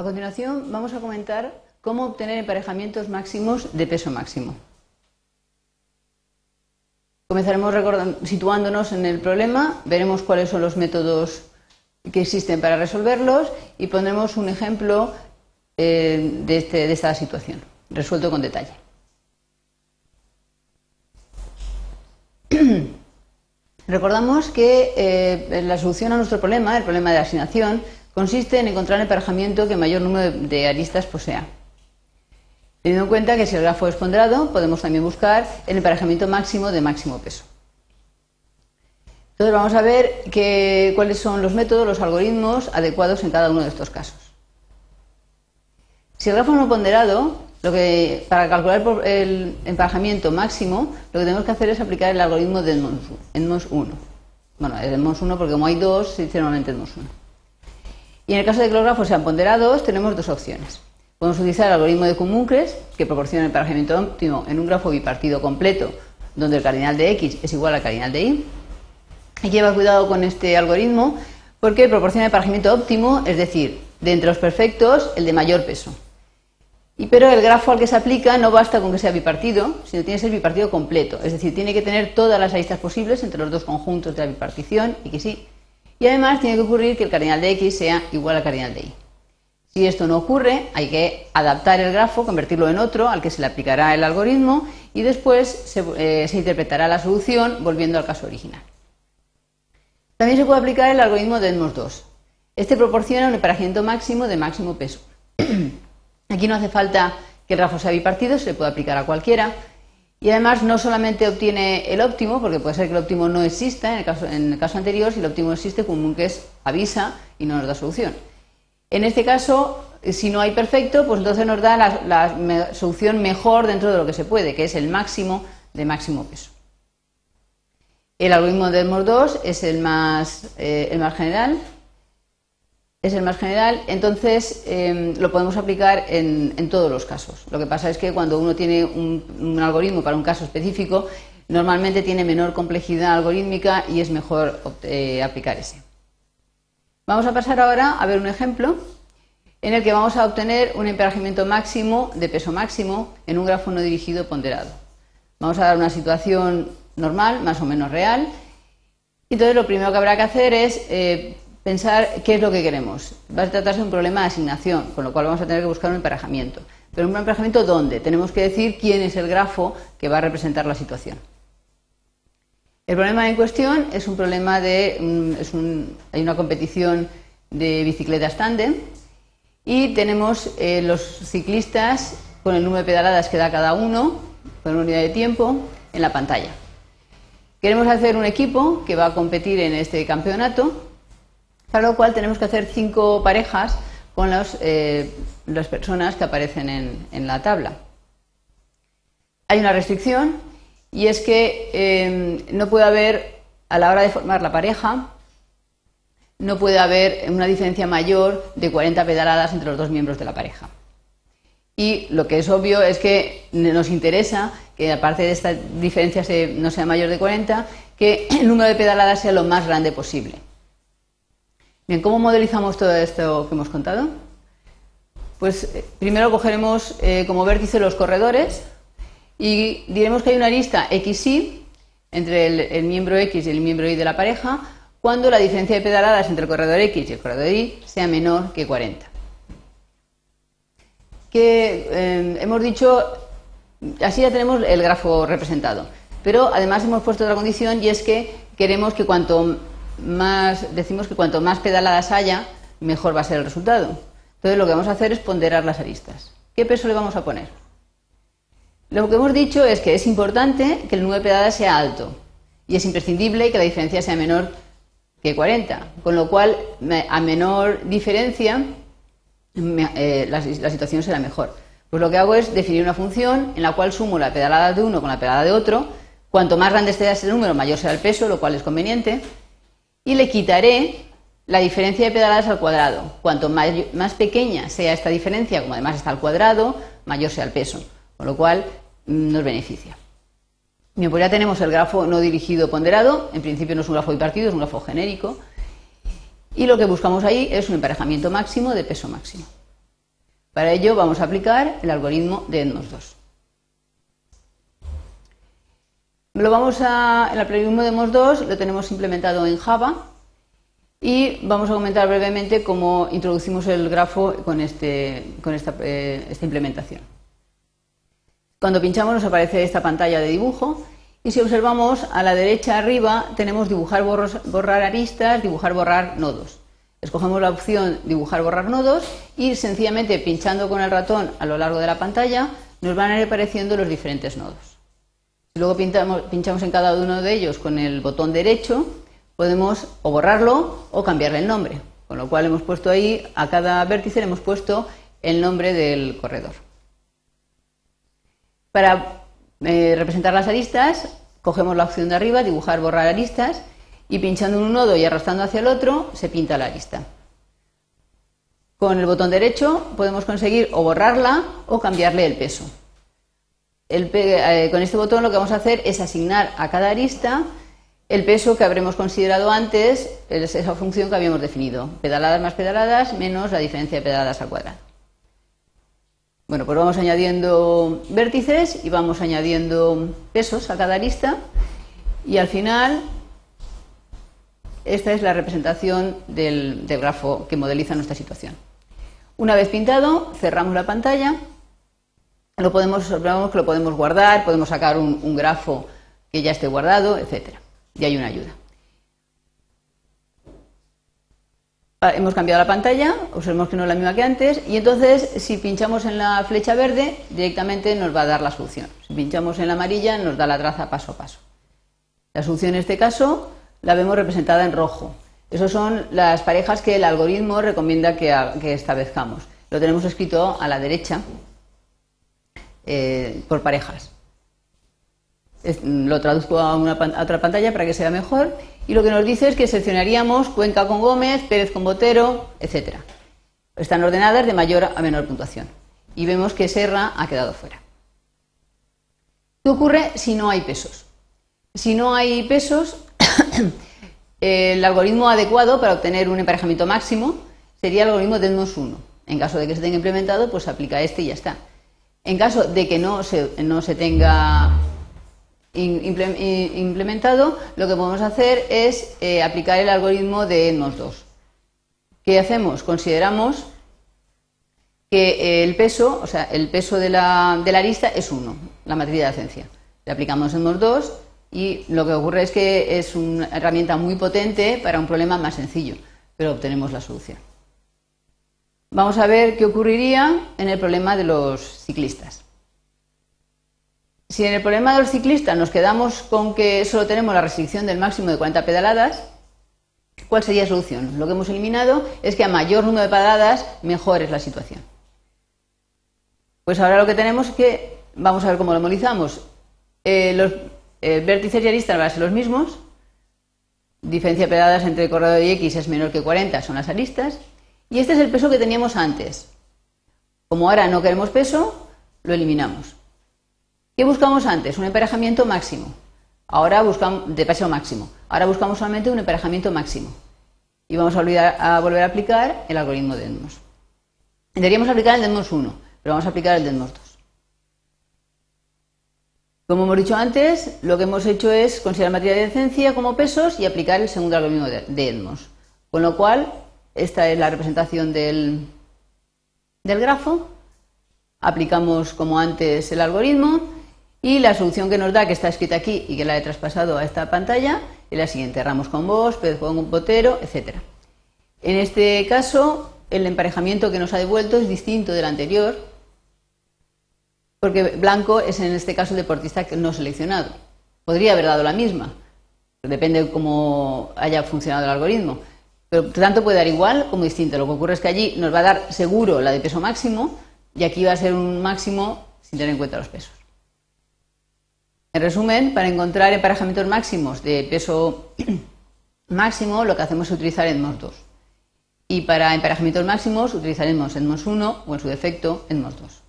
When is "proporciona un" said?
102.78-103.34